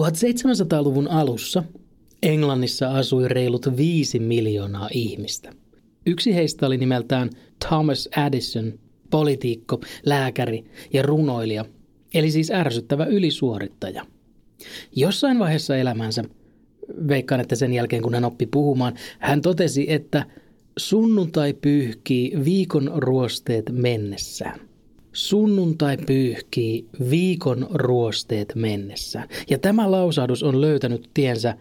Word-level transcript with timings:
1700-luvun 0.00 1.08
alussa 1.08 1.62
Englannissa 2.22 2.90
asui 2.90 3.28
reilut 3.28 3.76
viisi 3.76 4.18
miljoonaa 4.18 4.88
ihmistä. 4.92 5.52
Yksi 6.06 6.34
heistä 6.34 6.66
oli 6.66 6.76
nimeltään 6.76 7.30
Thomas 7.68 8.08
Addison, 8.16 8.72
politiikko, 9.10 9.80
lääkäri 10.06 10.64
ja 10.92 11.02
runoilija, 11.02 11.64
eli 12.14 12.30
siis 12.30 12.50
ärsyttävä 12.50 13.04
ylisuorittaja. 13.04 14.06
Jossain 14.96 15.38
vaiheessa 15.38 15.76
elämänsä, 15.76 16.24
veikkaan, 17.08 17.40
että 17.40 17.56
sen 17.56 17.72
jälkeen 17.72 18.02
kun 18.02 18.14
hän 18.14 18.24
oppi 18.24 18.46
puhumaan, 18.46 18.94
hän 19.18 19.42
totesi, 19.42 19.86
että 19.88 20.26
sunnuntai 20.78 21.54
pyyhkii 21.54 22.32
viikon 22.44 22.92
ruosteet 22.94 23.64
mennessään. 23.72 24.60
Sunnuntai 25.18 25.96
pyyhkii 25.96 26.86
viikon 27.10 27.66
ruosteet 27.70 28.52
mennessään. 28.54 29.28
Ja 29.50 29.58
tämä 29.58 29.90
lausahdus 29.90 30.42
on 30.42 30.60
löytänyt 30.60 31.10
tiensä 31.14 31.56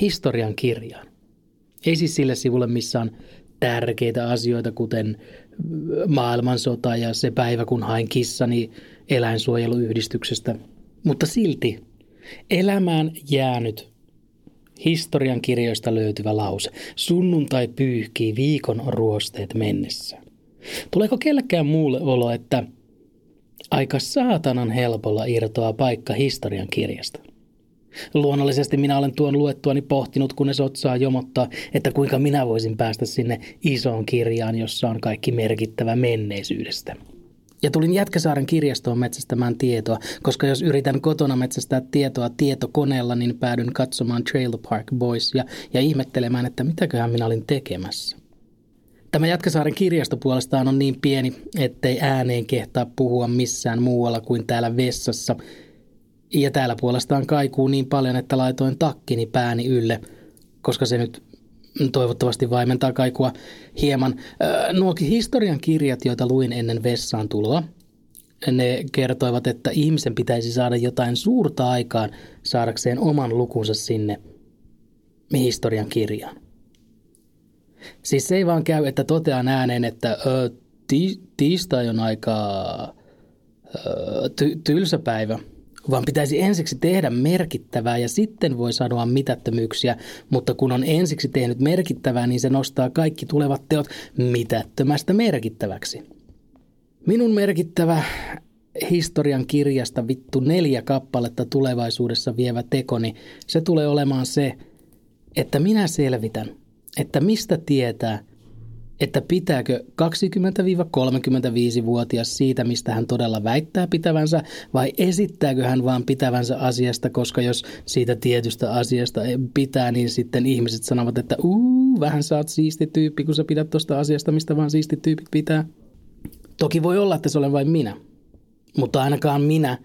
historian 0.00 0.54
kirjaan. 0.54 1.06
Ei 1.86 1.96
siis 1.96 2.14
sille 2.14 2.34
sivulle, 2.34 2.66
missä 2.66 3.00
on 3.00 3.10
tärkeitä 3.60 4.30
asioita, 4.30 4.72
kuten 4.72 5.16
maailmansota 6.06 6.96
ja 6.96 7.14
se 7.14 7.30
päivä, 7.30 7.64
kun 7.64 7.82
hain 7.82 8.08
kissani 8.08 8.70
eläinsuojeluyhdistyksestä. 9.08 10.54
Mutta 11.04 11.26
silti 11.26 11.80
elämään 12.50 13.12
jäänyt 13.30 13.88
historian 14.84 15.40
kirjoista 15.40 15.94
löytyvä 15.94 16.36
lause. 16.36 16.70
Sunnuntai 16.96 17.68
pyyhkii 17.68 18.36
viikon 18.36 18.82
ruosteet 18.86 19.54
mennessä. 19.54 20.18
Tuleeko 20.90 21.18
kellekään 21.18 21.66
muulle 21.66 22.00
olo, 22.00 22.30
että 22.30 22.64
aika 23.70 23.98
saatanan 23.98 24.70
helpolla 24.70 25.24
irtoaa 25.24 25.72
paikka 25.72 26.14
historian 26.14 26.68
kirjasta? 26.70 27.20
Luonnollisesti 28.14 28.76
minä 28.76 28.98
olen 28.98 29.14
tuon 29.14 29.38
luettuani 29.38 29.82
pohtinut, 29.82 30.32
kunnes 30.32 30.60
otsaa 30.60 30.96
jomottaa, 30.96 31.48
että 31.74 31.92
kuinka 31.92 32.18
minä 32.18 32.46
voisin 32.46 32.76
päästä 32.76 33.06
sinne 33.06 33.40
isoon 33.62 34.06
kirjaan, 34.06 34.58
jossa 34.58 34.88
on 34.88 35.00
kaikki 35.00 35.32
merkittävä 35.32 35.96
menneisyydestä. 35.96 36.96
Ja 37.62 37.70
tulin 37.70 37.94
Jätkäsaaren 37.94 38.46
kirjastoon 38.46 38.98
metsästämään 38.98 39.58
tietoa, 39.58 39.98
koska 40.22 40.46
jos 40.46 40.62
yritän 40.62 41.00
kotona 41.00 41.36
metsästää 41.36 41.82
tietoa 41.90 42.30
tietokoneella, 42.30 43.14
niin 43.14 43.38
päädyn 43.38 43.72
katsomaan 43.72 44.24
Trailer 44.24 44.58
Park 44.68 44.86
Boys 44.94 45.34
ja, 45.34 45.44
ja 45.74 45.80
ihmettelemään, 45.80 46.46
että 46.46 46.64
mitäköhän 46.64 47.10
minä 47.10 47.26
olin 47.26 47.46
tekemässä. 47.46 48.16
Tämä 49.14 49.26
Jätkäsaaren 49.26 49.74
kirjasto 49.74 50.16
puolestaan 50.16 50.68
on 50.68 50.78
niin 50.78 51.00
pieni, 51.00 51.34
ettei 51.58 51.98
ääneen 52.00 52.46
kehtaa 52.46 52.86
puhua 52.96 53.28
missään 53.28 53.82
muualla 53.82 54.20
kuin 54.20 54.46
täällä 54.46 54.76
vessassa. 54.76 55.36
Ja 56.34 56.50
täällä 56.50 56.76
puolestaan 56.80 57.26
kaikuu 57.26 57.68
niin 57.68 57.86
paljon, 57.86 58.16
että 58.16 58.38
laitoin 58.38 58.78
takkini 58.78 59.26
pääni 59.26 59.66
ylle, 59.66 60.00
koska 60.62 60.86
se 60.86 60.98
nyt 60.98 61.22
toivottavasti 61.92 62.50
vaimentaa 62.50 62.92
kaikua 62.92 63.32
hieman. 63.82 64.14
Nuo 64.72 64.94
historian 65.00 65.60
kirjat, 65.60 66.04
joita 66.04 66.26
luin 66.26 66.52
ennen 66.52 66.82
vessaan 66.82 67.28
tuloa, 67.28 67.62
ne 68.50 68.84
kertoivat, 68.92 69.46
että 69.46 69.70
ihmisen 69.70 70.14
pitäisi 70.14 70.52
saada 70.52 70.76
jotain 70.76 71.16
suurta 71.16 71.70
aikaan 71.70 72.10
saadakseen 72.42 72.98
oman 72.98 73.38
lukunsa 73.38 73.74
sinne 73.74 74.20
historian 75.34 75.88
kirjaan. 75.88 76.43
Siis 78.02 78.28
se 78.28 78.36
ei 78.36 78.46
vaan 78.46 78.64
käy, 78.64 78.86
että 78.86 79.04
totean 79.04 79.48
ääneen, 79.48 79.84
että 79.84 80.18
ö, 80.26 80.50
ti, 80.86 81.20
tiistai 81.36 81.88
on 81.88 82.00
aika 82.00 82.34
ö, 83.74 84.30
ty, 84.36 84.60
tylsä 84.64 84.98
päivä– 84.98 85.38
vaan 85.90 86.04
pitäisi 86.06 86.40
ensiksi 86.40 86.78
tehdä 86.80 87.10
merkittävää 87.10 87.98
ja 87.98 88.08
sitten 88.08 88.58
voi 88.58 88.72
sanoa 88.72 89.06
mitättömyyksiä, 89.06 89.96
mutta 90.30 90.54
kun 90.54 90.72
on 90.72 90.84
ensiksi 90.84 91.28
tehnyt 91.28 91.60
merkittävää, 91.60 92.26
niin 92.26 92.40
se 92.40 92.50
nostaa 92.50 92.90
kaikki 92.90 93.26
tulevat 93.26 93.62
teot 93.68 93.86
mitättömästä 94.16 95.12
merkittäväksi. 95.12 96.02
Minun 97.06 97.34
merkittävä 97.34 98.02
historian 98.90 99.46
kirjasta 99.46 100.08
vittu 100.08 100.40
neljä 100.40 100.82
kappaletta 100.82 101.44
tulevaisuudessa 101.44 102.36
vievä 102.36 102.62
tekoni, 102.70 103.14
se 103.46 103.60
tulee 103.60 103.88
olemaan 103.88 104.26
se, 104.26 104.52
että 105.36 105.58
minä 105.58 105.86
selvitän, 105.86 106.56
että 106.96 107.20
mistä 107.20 107.58
tietää– 107.66 108.18
että 109.00 109.22
pitääkö 109.28 109.84
20-35-vuotias 110.02 112.36
siitä, 112.36 112.64
mistä 112.64 112.94
hän 112.94 113.06
todella 113.06 113.44
väittää 113.44 113.86
pitävänsä, 113.86 114.42
vai 114.74 114.92
esittääkö 114.98 115.64
hän 115.64 115.84
vaan 115.84 116.04
pitävänsä 116.04 116.58
asiasta, 116.58 117.10
koska 117.10 117.42
jos 117.42 117.64
siitä 117.86 118.16
tietystä 118.16 118.72
asiasta 118.72 119.20
pitää, 119.54 119.92
niin 119.92 120.10
sitten 120.10 120.46
ihmiset 120.46 120.82
sanovat, 120.82 121.18
että 121.18 121.36
uu, 121.42 122.00
vähän 122.00 122.22
sä 122.22 122.36
oot 122.36 122.48
siisti 122.48 122.86
tyyppi, 122.86 123.24
kun 123.24 123.34
sä 123.34 123.44
pidät 123.44 123.70
tuosta 123.70 124.00
asiasta, 124.00 124.32
mistä 124.32 124.56
vaan 124.56 124.70
siisti 124.70 124.96
tyypit 124.96 125.28
pitää. 125.30 125.64
Toki 126.58 126.82
voi 126.82 126.98
olla, 126.98 127.14
että 127.14 127.28
se 127.28 127.38
olen 127.38 127.52
vain 127.52 127.70
minä, 127.70 127.96
mutta 128.78 129.02
ainakaan 129.02 129.42
minä 129.42 129.78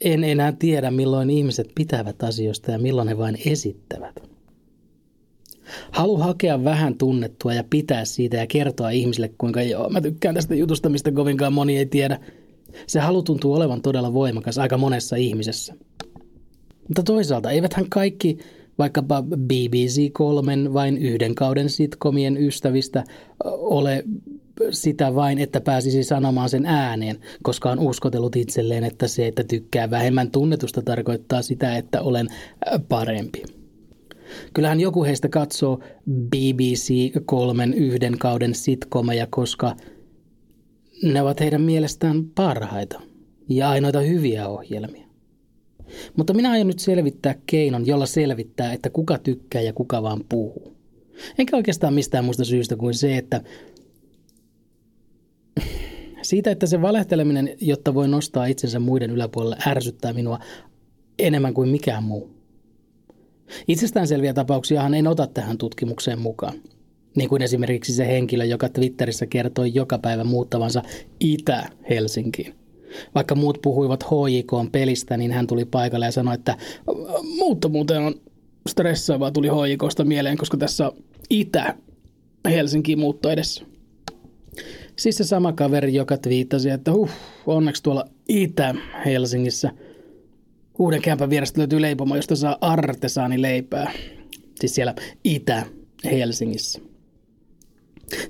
en 0.00 0.24
enää 0.24 0.52
tiedä, 0.52 0.90
milloin 0.90 1.30
ihmiset 1.30 1.68
pitävät 1.74 2.22
asioista 2.22 2.70
ja 2.70 2.78
milloin 2.78 3.08
he 3.08 3.18
vain 3.18 3.38
esittävät. 3.46 4.33
Halu 5.94 6.16
hakea 6.16 6.64
vähän 6.64 6.98
tunnettua 6.98 7.54
ja 7.54 7.64
pitää 7.70 8.04
siitä 8.04 8.36
ja 8.36 8.46
kertoa 8.46 8.90
ihmisille, 8.90 9.30
kuinka 9.38 9.62
joo, 9.62 9.88
mä 9.88 10.00
tykkään 10.00 10.34
tästä 10.34 10.54
jutusta, 10.54 10.88
mistä 10.88 11.12
kovinkaan 11.12 11.52
moni 11.52 11.78
ei 11.78 11.86
tiedä. 11.86 12.20
Se 12.86 13.00
halu 13.00 13.22
tuntuu 13.22 13.54
olevan 13.54 13.82
todella 13.82 14.12
voimakas 14.12 14.58
aika 14.58 14.78
monessa 14.78 15.16
ihmisessä. 15.16 15.74
Mutta 16.88 17.02
toisaalta 17.02 17.50
eiväthän 17.50 17.90
kaikki 17.90 18.38
vaikkapa 18.78 19.22
BBC 19.22 20.12
kolmen 20.12 20.74
vain 20.74 20.98
yhden 20.98 21.34
kauden 21.34 21.70
sitkomien 21.70 22.36
ystävistä 22.36 23.04
ole 23.44 24.04
sitä 24.70 25.14
vain, 25.14 25.38
että 25.38 25.60
pääsisi 25.60 26.04
sanomaan 26.04 26.48
sen 26.48 26.66
ääneen, 26.66 27.16
koska 27.42 27.70
on 27.70 27.78
uskotellut 27.78 28.36
itselleen, 28.36 28.84
että 28.84 29.08
se, 29.08 29.26
että 29.26 29.44
tykkää 29.44 29.90
vähemmän 29.90 30.30
tunnetusta 30.30 30.82
tarkoittaa 30.82 31.42
sitä, 31.42 31.76
että 31.76 32.02
olen 32.02 32.28
parempi. 32.88 33.42
Kyllähän 34.54 34.80
joku 34.80 35.04
heistä 35.04 35.28
katsoo 35.28 35.80
BBC 36.10 37.12
kolmen 37.24 37.74
yhden 37.74 38.18
kauden 38.18 38.54
sitkomeja, 38.54 39.26
koska 39.30 39.76
ne 41.02 41.22
ovat 41.22 41.40
heidän 41.40 41.62
mielestään 41.62 42.24
parhaita 42.24 43.00
ja 43.48 43.70
ainoita 43.70 44.00
hyviä 44.00 44.48
ohjelmia. 44.48 45.06
Mutta 46.16 46.34
minä 46.34 46.50
aion 46.50 46.66
nyt 46.66 46.78
selvittää 46.78 47.34
keinon, 47.46 47.86
jolla 47.86 48.06
selvittää, 48.06 48.72
että 48.72 48.90
kuka 48.90 49.18
tykkää 49.18 49.62
ja 49.62 49.72
kuka 49.72 50.02
vaan 50.02 50.24
puhuu. 50.28 50.76
Enkä 51.38 51.56
oikeastaan 51.56 51.94
mistään 51.94 52.24
muusta 52.24 52.44
syystä 52.44 52.76
kuin 52.76 52.94
se, 52.94 53.16
että 53.16 53.40
siitä, 56.22 56.50
että 56.50 56.66
se 56.66 56.82
valehteleminen, 56.82 57.56
jotta 57.60 57.94
voi 57.94 58.08
nostaa 58.08 58.46
itsensä 58.46 58.78
muiden 58.78 59.10
yläpuolelle, 59.10 59.56
ärsyttää 59.66 60.12
minua 60.12 60.38
enemmän 61.18 61.54
kuin 61.54 61.68
mikään 61.68 62.04
muu. 62.04 62.33
Itsestäänselviä 63.68 64.34
tapauksiahan 64.34 64.94
en 64.94 65.06
ota 65.06 65.26
tähän 65.26 65.58
tutkimukseen 65.58 66.18
mukaan. 66.18 66.54
Niin 67.16 67.28
kuin 67.28 67.42
esimerkiksi 67.42 67.92
se 67.92 68.06
henkilö, 68.06 68.44
joka 68.44 68.68
Twitterissä 68.68 69.26
kertoi 69.26 69.74
joka 69.74 69.98
päivä 69.98 70.24
muuttavansa 70.24 70.82
Itä-Helsinkiin. 71.20 72.54
Vaikka 73.14 73.34
muut 73.34 73.58
puhuivat 73.62 74.04
HJK 74.04 74.72
pelistä, 74.72 75.16
niin 75.16 75.32
hän 75.32 75.46
tuli 75.46 75.64
paikalle 75.64 76.04
ja 76.04 76.12
sanoi, 76.12 76.34
että 76.34 76.56
muutto 77.22 77.68
muuten 77.68 78.02
on 78.02 78.14
stressaavaa 78.68 79.30
tuli 79.30 79.48
HJKsta 79.48 80.04
mieleen, 80.04 80.38
koska 80.38 80.56
tässä 80.56 80.86
on 80.86 80.96
Itä-Helsinkiin 81.30 82.98
muutto 82.98 83.30
edessä. 83.30 83.64
Siis 84.96 85.16
se 85.16 85.24
sama 85.24 85.52
kaveri, 85.52 85.94
joka 85.94 86.16
twiittasi, 86.16 86.70
että 86.70 86.92
huh, 86.92 87.10
onneksi 87.46 87.82
tuolla 87.82 88.04
Itä-Helsingissä– 88.28 89.70
Uuden 90.78 91.02
kämpän 91.02 91.30
vierestä 91.30 91.58
löytyy 91.58 91.80
leipomo, 91.80 92.16
josta 92.16 92.36
saa 92.36 92.58
artesaanileipää. 92.60 93.92
Siis 94.60 94.74
siellä 94.74 94.94
Itä-Helsingissä. 95.24 96.80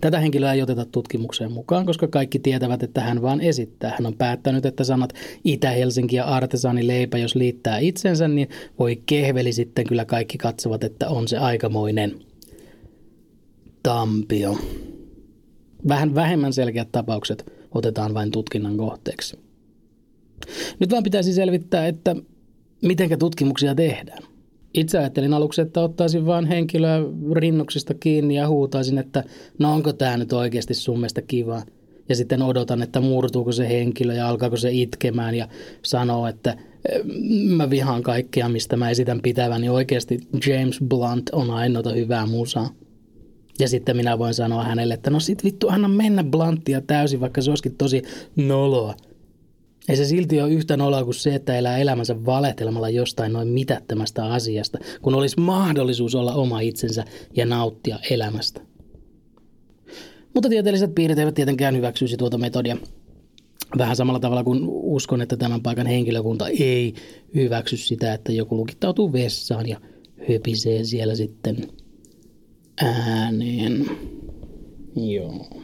Tätä 0.00 0.20
henkilöä 0.20 0.52
ei 0.52 0.62
oteta 0.62 0.84
tutkimukseen 0.84 1.52
mukaan, 1.52 1.86
koska 1.86 2.08
kaikki 2.08 2.38
tietävät, 2.38 2.82
että 2.82 3.00
hän 3.00 3.22
vaan 3.22 3.40
esittää. 3.40 3.90
Hän 3.90 4.06
on 4.06 4.14
päättänyt, 4.14 4.66
että 4.66 4.84
sanat 4.84 5.12
Itä-Helsinki 5.44 6.16
ja 6.16 6.24
artesaanileipä, 6.24 7.18
jos 7.18 7.34
liittää 7.34 7.78
itsensä, 7.78 8.28
niin 8.28 8.48
voi 8.78 9.02
kehveli 9.06 9.52
sitten 9.52 9.86
kyllä 9.86 10.04
kaikki 10.04 10.38
katsovat, 10.38 10.84
että 10.84 11.08
on 11.08 11.28
se 11.28 11.38
aikamoinen 11.38 12.14
tampio. 13.82 14.58
Vähän 15.88 16.14
vähemmän 16.14 16.52
selkeät 16.52 16.88
tapaukset 16.92 17.52
otetaan 17.74 18.14
vain 18.14 18.30
tutkinnan 18.30 18.76
kohteeksi. 18.76 19.38
Nyt 20.78 20.90
vaan 20.90 21.02
pitäisi 21.02 21.34
selvittää, 21.34 21.86
että 21.86 22.16
mitenkä 22.84 23.16
tutkimuksia 23.16 23.74
tehdään. 23.74 24.22
Itse 24.74 24.98
ajattelin 24.98 25.34
aluksi, 25.34 25.60
että 25.60 25.80
ottaisin 25.80 26.26
vain 26.26 26.46
henkilöä 26.46 26.98
rinnuksista 27.32 27.94
kiinni 27.94 28.34
ja 28.34 28.48
huutaisin, 28.48 28.98
että 28.98 29.24
no 29.58 29.72
onko 29.72 29.92
tämä 29.92 30.16
nyt 30.16 30.32
oikeasti 30.32 30.74
sun 30.74 30.98
mielestä 30.98 31.22
kiva. 31.22 31.62
Ja 32.08 32.16
sitten 32.16 32.42
odotan, 32.42 32.82
että 32.82 33.00
murtuuko 33.00 33.52
se 33.52 33.68
henkilö 33.68 34.14
ja 34.14 34.28
alkaako 34.28 34.56
se 34.56 34.72
itkemään 34.72 35.34
ja 35.34 35.48
sanoo, 35.84 36.26
että 36.26 36.56
mä 37.48 37.70
vihaan 37.70 38.02
kaikkea, 38.02 38.48
mistä 38.48 38.76
mä 38.76 38.90
esitän 38.90 39.20
pitävän, 39.22 39.60
niin 39.60 39.70
oikeasti 39.70 40.20
James 40.46 40.80
Blunt 40.88 41.30
on 41.32 41.50
ainoata 41.50 41.92
hyvää 41.92 42.26
musaa. 42.26 42.70
Ja 43.58 43.68
sitten 43.68 43.96
minä 43.96 44.18
voin 44.18 44.34
sanoa 44.34 44.64
hänelle, 44.64 44.94
että 44.94 45.10
no 45.10 45.20
sit 45.20 45.44
vittu, 45.44 45.68
anna 45.68 45.88
mennä 45.88 46.24
Bluntia 46.24 46.80
täysin, 46.80 47.20
vaikka 47.20 47.42
se 47.42 47.50
olisikin 47.50 47.76
tosi 47.76 48.02
noloa. 48.36 48.94
Ei 49.88 49.96
se 49.96 50.04
silti 50.04 50.40
ole 50.40 50.52
yhtä 50.52 50.76
noloa 50.76 51.04
kuin 51.04 51.14
se, 51.14 51.34
että 51.34 51.58
elää 51.58 51.78
elämänsä 51.78 52.24
valehtelemalla 52.24 52.90
jostain 52.90 53.32
noin 53.32 53.48
mitättömästä 53.48 54.24
asiasta, 54.24 54.78
kun 55.02 55.14
olisi 55.14 55.40
mahdollisuus 55.40 56.14
olla 56.14 56.34
oma 56.34 56.60
itsensä 56.60 57.04
ja 57.36 57.46
nauttia 57.46 57.98
elämästä. 58.10 58.60
Mutta 60.34 60.48
tieteelliset 60.48 60.94
piirit 60.94 61.18
eivät 61.18 61.34
tietenkään 61.34 61.76
hyväksyisi 61.76 62.16
tuota 62.16 62.38
metodia. 62.38 62.76
Vähän 63.78 63.96
samalla 63.96 64.20
tavalla 64.20 64.44
kuin 64.44 64.60
uskon, 64.66 65.22
että 65.22 65.36
tämän 65.36 65.62
paikan 65.62 65.86
henkilökunta 65.86 66.48
ei 66.48 66.94
hyväksy 67.34 67.76
sitä, 67.76 68.14
että 68.14 68.32
joku 68.32 68.56
lukittautuu 68.56 69.12
vessaan 69.12 69.68
ja 69.68 69.80
höpisee 70.28 70.84
siellä 70.84 71.14
sitten 71.14 71.68
ääneen. 72.82 73.86
Joo. 74.96 75.63